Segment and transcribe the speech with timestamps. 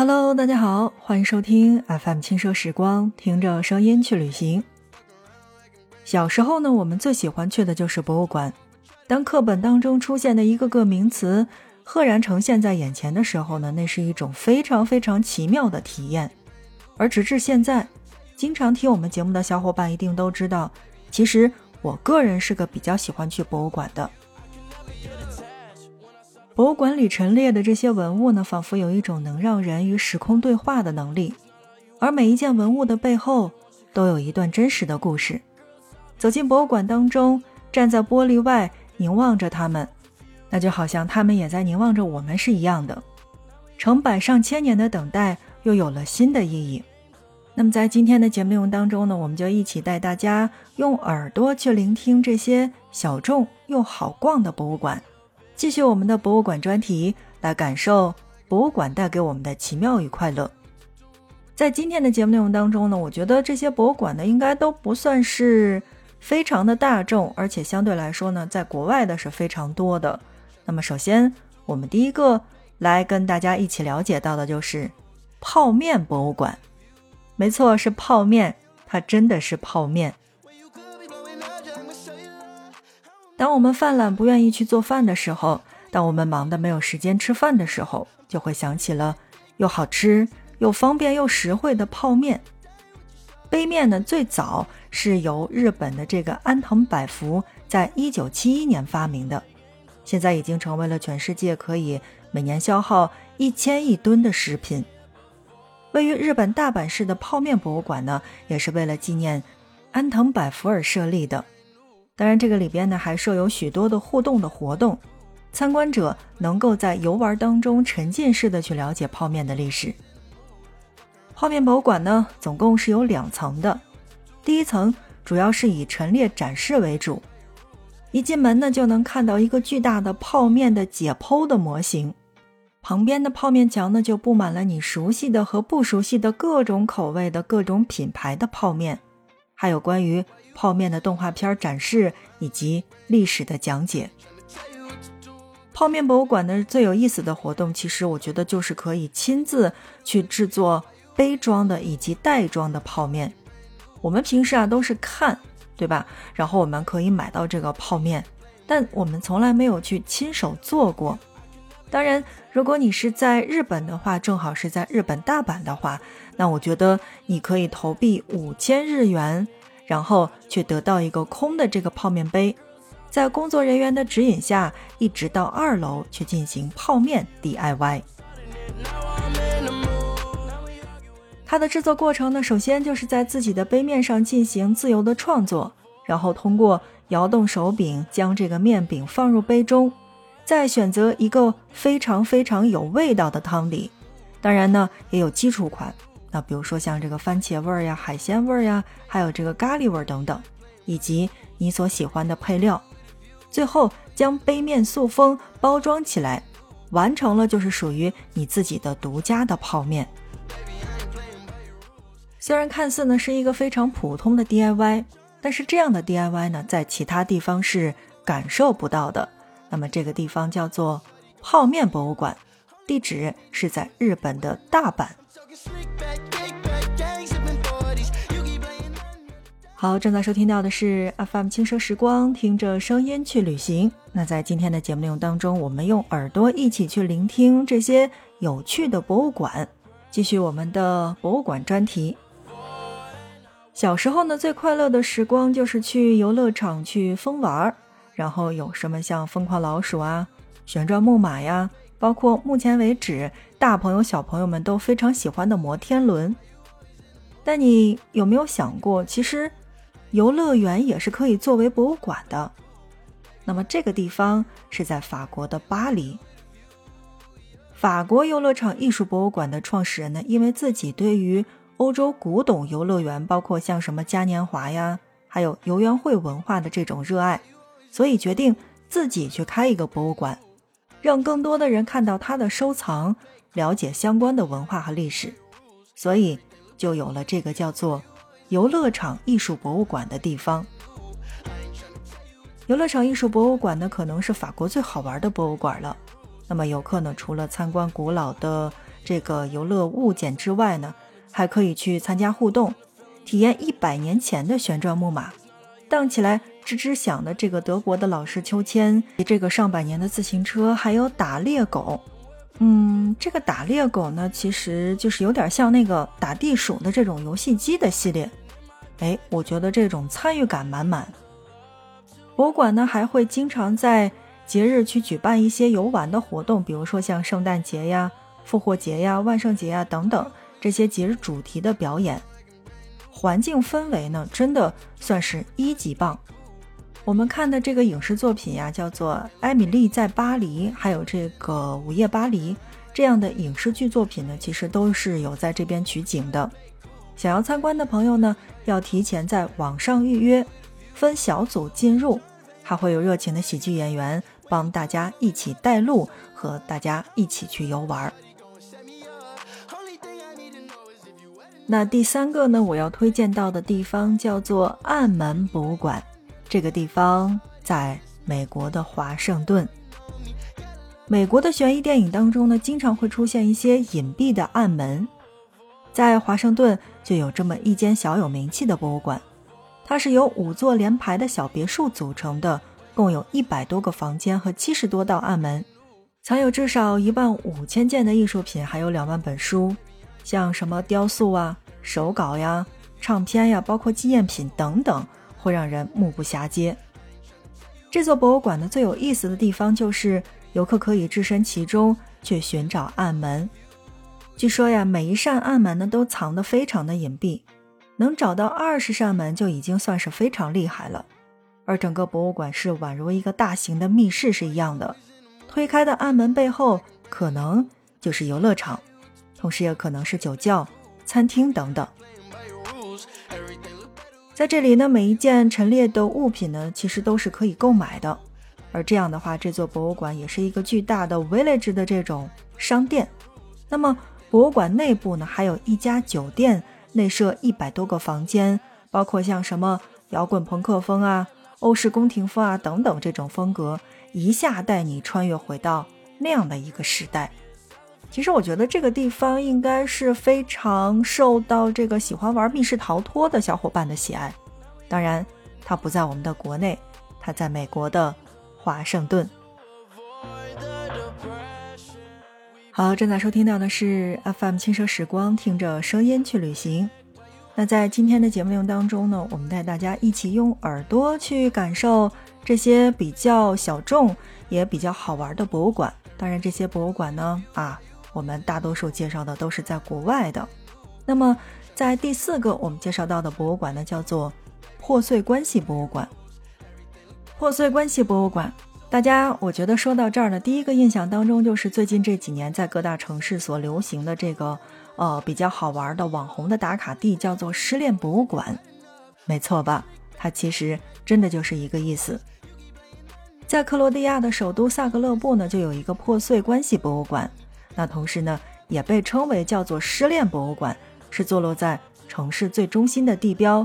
[0.00, 4.64] Hello，大家好，欢迎收听 FM 轻奢时光，听着声音去旅行。
[6.06, 8.50] 小时候呢，我们最喜欢去的就是博物馆。
[9.06, 11.46] 当课本当中出现的一个个名词
[11.84, 16.30] 赫然呈现在眼前的时候呢，那是一种非常非常奇妙的体验。
[16.96, 17.86] 而直至现在，
[18.34, 20.72] 经常听我们节目的小伙伴一定都知道，
[21.10, 24.10] 其实我个人是个比较喜欢去博物馆的。
[26.60, 31.32] 博物馆里陈列的这些文物呢，仿佛有一种能让人与时空对话的能力，
[31.98, 33.50] 而每一件文物的背后
[33.94, 35.40] 都有一段真实的故事。
[36.18, 39.88] 走进博物馆当中，站在玻璃外凝望着他们，
[40.50, 43.02] 那就好像他们也在凝望着我们是一样的。
[43.78, 46.82] 成百上千年的等待又有了新的意义。
[47.54, 55.02] 那么在今天的节目内容当中呢，我们就一起带大家用耳朵去聆听这些小众又好逛的博物馆。
[55.60, 58.14] 继续我们的博物馆专题，来感受
[58.48, 60.50] 博物馆带给我们的奇妙与快乐。
[61.54, 65.82] 在今天的节目内容当中呢，我觉得这些博物馆呢，应该都不算是
[66.18, 70.18] 非常的大众，而且相对来说呢，在国外的是非常多的。
[70.64, 71.30] 那么，首先
[71.66, 72.40] 我们第一个
[72.78, 74.90] 来跟大家一起了解到的就是
[75.40, 76.58] 泡面博物馆。
[77.36, 80.14] 没错，是泡面，它真的是泡面。
[83.40, 89.16] 当我们犯懒不愿意去做饭的时候，当我们忙得没有时间吃饭的时候，就会想起了
[89.56, 92.38] 又好吃又方便又实惠的泡面。
[93.48, 99.42] 杯面呢，最早是由日本的这个安藤百福在一九七一年发明的，
[100.04, 101.98] 现在已经成为了全世界可以
[102.32, 104.84] 每年消耗一千亿吨的食品。
[105.92, 109.42] 位于日本大阪市的泡面博物馆呢，也是为了纪念
[109.92, 111.42] 安藤百福而设立的。
[112.20, 114.98] 当然，这个里边呢还设有许多的互动的活动，
[115.54, 119.90] 参观者能够在游玩当中沉浸式的去了解泡面的历史。
[121.34, 123.80] 泡面博物馆呢总共是有两层的，
[124.44, 124.94] 第一层
[125.24, 127.22] 主要是以陈列展示为主，
[128.10, 132.12] 一进门呢就能看到一个巨大的泡面的解剖的模型，
[132.82, 138.98] 旁边的泡面墙呢就布满了你熟悉的和不熟悉的各种口味的各种品牌的泡面，
[139.60, 140.24] 还有关于。
[140.52, 144.10] 泡面的动画片展示以及历史的讲解。
[145.72, 149.72] 泡面博物馆的最有意思的活动，其实我觉得就是可以亲自
[150.04, 150.84] 去制作
[151.16, 153.32] 杯装的以及袋装的泡面。
[154.02, 155.38] 我们平时啊都是看，
[155.76, 156.06] 对吧？
[156.34, 158.22] 然后我们可以买到这个泡面，
[158.66, 161.18] 但我们从来没有去亲手做过。
[161.90, 162.22] 当然，
[162.52, 166.00] 如果你是在日本的话，正好是在日本大阪的话，
[166.40, 169.46] 那我觉得你可以投币五千日元。
[169.84, 172.54] 然后去得到一个空的这个泡面杯，
[173.10, 178.00] 在工作人员的指引下，一直到二楼去进行泡面 DIY。
[181.44, 185.72] 它的制作过程呢，首先就是在自己的杯面上进行自由的创作，
[186.06, 189.92] 然后通过摇动手柄将这个面饼放入杯中，
[190.44, 193.90] 再选择一个非常非常有味道的汤底。
[194.40, 195.92] 当然呢，也有基础款。
[196.30, 200.40] 那比如说像这个番茄味儿呀、海鲜味儿呀，还有这个咖喱味儿等等，
[200.84, 202.80] 以及你所喜欢的配料，
[203.50, 206.42] 最后将杯面塑封包装起来，
[206.90, 210.08] 完成了就是属于你自己的独家的泡面。
[212.38, 215.04] 虽然看似呢是一个非常普通的 DIY，
[215.40, 219.28] 但是这样的 DIY 呢在其他地方是感受不到的。
[219.68, 221.02] 那么这个地方叫做
[221.42, 222.36] 泡面博物馆，
[222.86, 225.06] 地址是在日本的大阪。
[229.80, 233.90] 好，正在收听到的是 FM 轻奢时光，听着声音去旅行。
[234.12, 238.10] 那在今天的节目内容当中，我们用耳朵一起去聆听这些
[238.40, 239.66] 有趣的博物馆，
[240.10, 242.14] 继续我们的博物馆专题。
[243.72, 247.74] 小时候呢，最快乐的时光就是去游乐场去疯玩儿，
[248.12, 250.28] 然后有什么像疯狂老鼠啊、
[250.66, 256.36] 旋转木马呀，包括目前为止大朋友小朋友们都非常喜欢的摩天轮。
[257.42, 259.50] 但你有没有想过，其实？
[260.12, 262.50] 游乐园也是可以作为博物馆的。
[263.44, 266.18] 那么这个地方是在法国的巴黎。
[267.74, 271.44] 法国游乐场艺术博物馆的创始人呢，因为自己对于
[271.78, 277.40] 欧洲古董游乐园，包括像什么嘉年华呀，还有游园会文化的这种热爱，
[277.90, 278.54] 所以决定
[278.88, 280.38] 自己去开一个博物馆，
[281.00, 283.16] 让更多的人看到他的收藏，
[283.54, 285.32] 了解相关的文化和历史。
[285.94, 286.38] 所以
[286.76, 288.02] 就有了这个叫做。
[288.50, 290.66] 游乐场艺术博物馆的地方，
[292.66, 295.96] 游乐场艺术博物馆呢，可能是法国最好玩的博物馆了。
[296.48, 298.72] 那么游客呢，除了参观古老的
[299.04, 300.92] 这个游乐物件之外呢，
[301.30, 302.74] 还可以去参加互动，
[303.24, 305.32] 体验一百年前的旋转木马，
[305.88, 312.00] 荡起来吱吱响的这个德国的老式秋千，这个上百年的自行车，还有打猎狗。
[312.58, 318.28] 嗯，这个打猎狗呢，其实就是有点像那个打地鼠的这种游戏机的系列。
[319.00, 321.06] 哎，我觉得这种参与感满满。
[322.36, 324.10] 博物馆呢还会经常在
[324.46, 328.10] 节日去举办一些游玩的活动，比如说像圣诞节呀、
[328.44, 330.30] 复活节呀、万圣节呀等等
[330.60, 332.20] 这些节日主题的表演。
[333.10, 336.18] 环境氛围呢，真的算是一级棒。
[337.04, 342.54] 我们看的这个影视作品呀，叫做《艾米丽在巴黎》，还有这个《午夜巴黎》
[342.94, 346.50] 这样的影视剧作品呢，其实都是有在这边取景的。
[347.20, 348.34] 想要参观的朋友呢，
[348.64, 350.46] 要提前在网上预约，
[350.94, 352.18] 分小组进入，
[352.62, 358.10] 还会有热情的喜剧演员帮大家一起带路，和大家一起去游玩。
[361.66, 366.02] 那第三个呢，我要推荐到的地方叫做暗门博物馆，
[366.48, 369.68] 这个地方在美国的华盛顿。
[371.06, 375.06] 美国的悬疑电影当中呢，经常会出现一些隐蔽的暗门。
[375.92, 376.78] 在华盛顿
[377.10, 379.20] 就有这么一间小有名气的博物馆，
[379.84, 382.60] 它是由五座连排的小别墅组成的，
[382.94, 385.64] 共有一百多个房间和七十多道暗门，
[386.22, 389.74] 藏有至少一万五千件的艺术品，还有两万本书，
[390.22, 392.64] 像什么雕塑啊、手稿呀、
[393.00, 395.04] 唱片呀，包括纪念品等等，
[395.36, 396.76] 会让人目不暇接。
[397.90, 400.22] 这座博物馆的，最有意思的地方就是
[400.52, 403.50] 游客可以置身其中去寻找暗门。
[404.40, 407.42] 据说呀，每一扇暗门呢都藏得非常的隐蔽，
[407.96, 411.04] 能找到二十扇门就已经算是非常厉害了。
[411.66, 414.96] 而整个博物馆是宛如一个大型的密室是一样的，
[415.46, 417.68] 推开的暗门背后可能
[418.00, 418.80] 就是游乐场，
[419.38, 420.66] 同时也可能是酒窖、
[421.04, 421.86] 餐厅等等。
[424.32, 428.18] 在这里呢，每一件陈列的物品呢，其实都是可以购买的。
[428.72, 432.26] 而这样的话，这座博物馆也是一个巨大的 village 的这种
[432.56, 433.06] 商店。
[433.68, 433.94] 那么。
[434.30, 436.62] 博物馆内部呢，还有一家酒店，
[436.92, 438.60] 内设一百多个房间，
[438.90, 439.80] 包括像什么
[440.10, 441.26] 摇滚朋克风啊、
[441.58, 443.80] 欧式宫廷风啊等等这种风格，
[444.12, 445.84] 一下带你穿越回到
[446.18, 447.30] 那样的一个时代。
[448.10, 454.32] 其实我觉得这个地方应该是非常受到这个喜欢玩密室逃脱的小伙伴的喜爱。
[454.88, 455.24] 当然，
[455.64, 456.78] 它不在我们的国内，
[457.20, 458.14] 它在美国的
[458.58, 459.28] 华盛顿。
[462.80, 466.88] 好，正在收听到的是 FM 轻奢时光，听着声音去旅行。
[467.54, 472.10] 那在今天的节目内容当中呢，我们带大家一起用耳朵去感受
[472.42, 474.16] 这些比较小众
[474.48, 475.92] 也比较好玩的博物馆。
[476.16, 477.78] 当然，这些博物馆呢，啊，
[478.14, 480.48] 我们大多数介绍的都是在国外的。
[481.04, 481.36] 那么，
[481.74, 484.32] 在第四个我们介绍到的博物馆呢，叫做
[484.78, 486.08] 破碎关系博物馆。
[487.38, 488.50] 破碎关系博物馆。
[488.90, 494.58] 大家，我觉得说到这儿呢，第一个印象当中就是最近这几年在各大城市所流行的这个，
[494.96, 498.58] 呃，比较好玩的网红的打卡地，叫做失恋博物馆，
[499.26, 499.86] 没错吧？
[500.16, 500.76] 它其实
[501.06, 502.20] 真的就是一个意思。
[503.46, 507.30] 在克罗地亚的首都萨格勒布呢，就有一个破碎关系博物馆，
[507.76, 510.76] 那同时呢，也被称为叫做失恋博物馆，
[511.10, 511.78] 是坐落在
[512.08, 513.64] 城市最中心的地标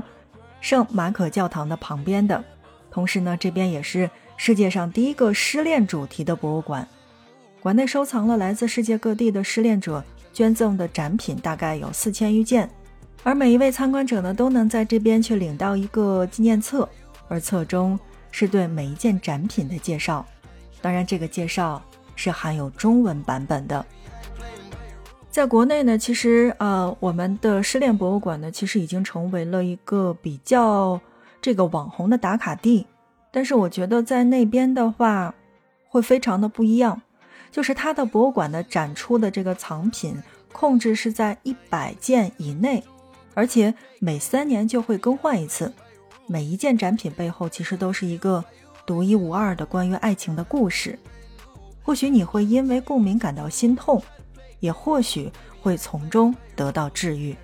[0.60, 2.44] 圣马可教堂的旁边的，
[2.92, 4.08] 同时呢，这边也是。
[4.36, 6.86] 世界上第一个失恋主题的博物馆，
[7.60, 12.70] 馆内收藏了来自世界各地的失恋者捐赠的展品，大概有四千余件。
[13.22, 16.88] 而每一位参观者呢，都能在这边去领到一个纪念册，
[17.28, 17.98] 而册中
[18.30, 20.24] 是对每一件展品的介绍。
[20.80, 21.82] 当然，这个介绍
[22.14, 23.84] 是含有中文版本的。
[25.30, 31.00] 在国内呢，其实呃，我们的失恋博物馆呢，其实已经成为了一个比较
[31.40, 32.86] 这个网红的打卡地。
[33.36, 35.34] 但是我觉得在那边的话，
[35.90, 37.02] 会非常的不一样，
[37.50, 40.16] 就是它的博物馆的展出的这个藏品
[40.52, 42.82] 控制是在一百件以内，
[43.34, 45.70] 而且每三年就会更换一次。
[46.26, 48.42] 每一件展品背后其实都是一个
[48.86, 50.98] 独一无二的关于爱情的故事。
[51.82, 54.02] 或许你会因为共鸣感到心痛，
[54.60, 57.36] 也或许会从中得到治愈。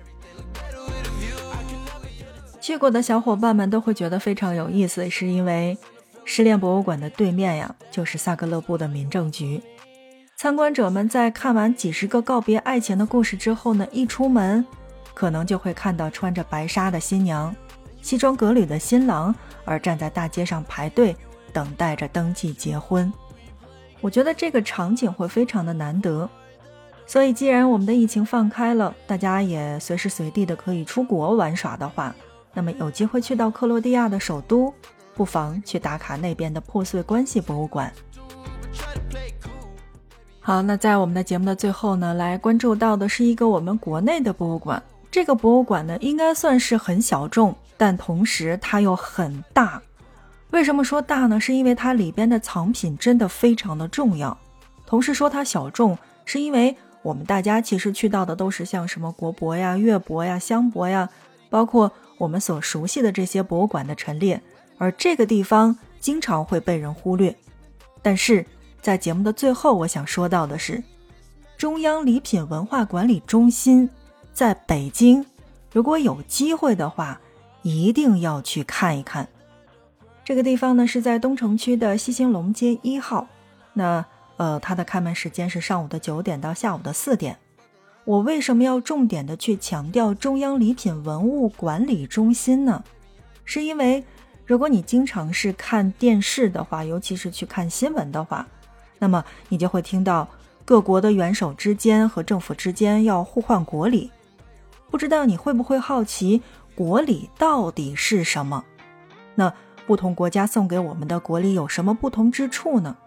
[2.63, 5.77] 去过的小伙伴们都会觉得非常有意思，是因为
[6.23, 9.61] 失恋博物馆的对面呀，就是萨格勒布的民政局。
[10.37, 14.65] 参观者们在看完几十个告别爱情的故事之后呢，一出门，
[15.13, 17.53] 可能就会看到穿着白纱的新娘、
[18.01, 21.13] 西装革履的新郎，而站在大街上排队
[21.51, 23.11] 等待着登记结婚。
[23.99, 26.29] 我觉得这个场景会非常的难得。
[27.05, 32.15] 所以，既然我们的疫情放开了，大家也随时随地的可以出国玩耍的话，
[32.53, 34.73] 那么有机会去到克罗地亚的首都，
[35.15, 37.91] 不妨去打卡那边的破碎关系博物馆。
[40.39, 44.81] 好，那在我们的节目的最后呢，来关注到的是一个我们国内的博物馆。
[45.09, 49.81] 这个博物馆呢，应该算是很小众，但同时它又很大。
[50.49, 51.39] 为什么说大呢？
[51.39, 54.37] 是因为它里边的藏品真的非常的重要。
[54.85, 61.09] 同时说它小众，是因为我们大家其实去到的都是像什么国博呀、粤博呀、湘博呀，
[61.49, 64.41] 包括我们所熟悉的这些博物馆的陈列，
[64.77, 67.35] 而这个地方经常会被人忽略。
[68.01, 68.45] 但是
[68.81, 70.83] 在节目的最后，我想说到的是，
[71.57, 73.89] 中央礼品文化管理中心
[74.33, 75.25] 在北京，
[75.71, 77.19] 如果有机会的话，
[77.61, 79.27] 一定要去看一看。
[80.23, 83.27] 这个地方呢是在东城区的西兴隆街一号，
[83.73, 84.05] 那。
[84.35, 87.37] 呃，它的开门时间是上午的九点到下午的四点。
[88.05, 92.83] 我为什么要重点的去强调中央礼品文物管理中心呢？
[93.45, 94.03] 是因为
[94.45, 98.45] 如果你经常是看电视的话，尤其是去看新闻的话，
[98.99, 100.27] 那么你就会听到
[100.65, 104.11] 各国的元首之间和政府之间要互换国礼。
[104.91, 106.41] 不知道你会不会好奇
[106.75, 108.65] 国礼到底是什么？
[109.35, 109.53] 那
[109.87, 112.97] 不同国家送给我们的国礼有什么不同之处呢？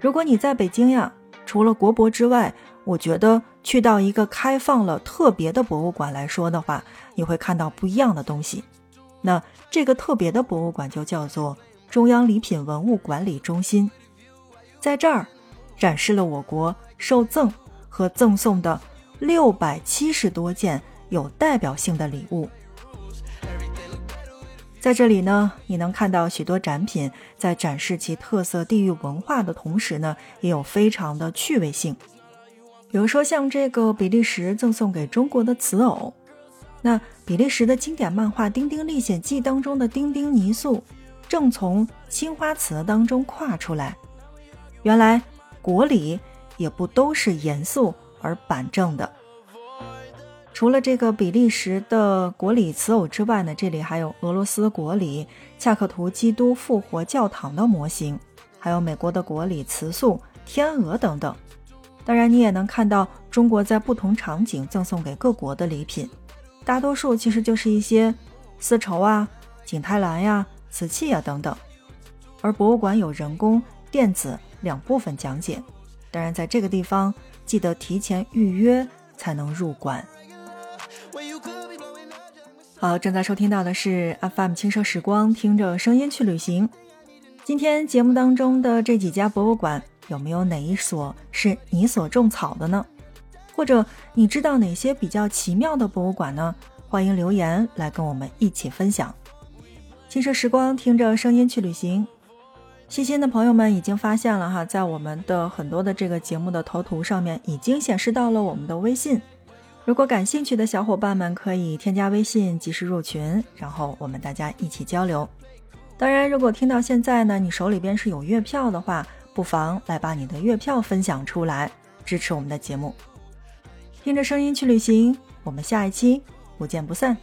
[0.00, 1.12] 如果你在北京呀，
[1.44, 2.52] 除了国博之外，
[2.84, 6.82] 我觉得去到一个开放了特别的博物馆来说的话，
[7.14, 8.64] 你会看到不一样的东西。
[9.20, 11.56] 那这个特别的博物馆就叫做
[11.88, 13.90] 中央礼品文物管理中心，
[14.80, 15.26] 在这儿
[15.76, 17.52] 展示了我国受赠
[17.88, 18.80] 和赠送的
[19.20, 22.48] 六百七十多件有代表性的礼物。
[24.80, 31.96] 在这里呢，你能看到许多展品在展示其特色地域文化的同时呢，也有非常的趣味性。
[32.92, 36.12] 比如说像这个比利时赠送给中国的瓷偶，
[36.82, 40.84] 那比利时的经典漫画《丁丁历险记》当中的丁丁泥塑，
[41.26, 43.96] 正从青花瓷当中跨出来。
[44.82, 45.22] 原来
[45.62, 46.20] 国礼
[46.58, 49.10] 也不都是严肃而板正的。
[50.52, 55.26] 除了这个比利时的国礼瓷偶之外呢，这里还有俄罗斯国礼
[55.58, 58.20] 恰克图基督复活教堂的模型，
[58.58, 61.34] 还有美国的国礼瓷塑天鹅等等。
[62.04, 66.08] 当然，你也能看到中国在不同场景赠送给各国的礼品，
[66.64, 68.14] 大多数其实就是一些
[68.58, 69.28] 丝绸啊、
[69.64, 71.54] 景泰蓝呀、瓷器呀等等。
[72.40, 75.62] 而博物馆有人工、电子两部分讲解，
[76.10, 77.14] 当然在这个地方
[77.46, 80.04] 记得提前预约才能入馆。
[82.78, 86.68] 好，正在收听到的是 FM 轻奢时光，听着声音去旅行。
[87.44, 92.84] 今天节目当中的这几家博物馆，有没有哪一所是你所种草的呢？
[93.54, 96.54] 或者你知道哪些比较奇妙的博物馆呢？
[96.88, 99.14] 欢迎留言来跟我们一起分享。
[100.08, 102.06] 轻奢时光，听着声音去旅行。
[102.88, 109.20] 细心的朋友们已经发现了哈，在我们的很多的这个节目的头图上面，已经显示到了我们的微信。
[109.86, 115.26] 如果感兴趣的小伙伴们可以添加微信，及时入群，然后我们大家一起交流。
[115.96, 121.70] 当然，如果听到现在呢，你手里边是有月票的话，不妨来把你的月票分享出来，
[122.04, 122.94] 支持我们的节目。
[124.02, 126.22] 听着声音去旅行，我们下一期
[126.58, 127.16] 不见不散。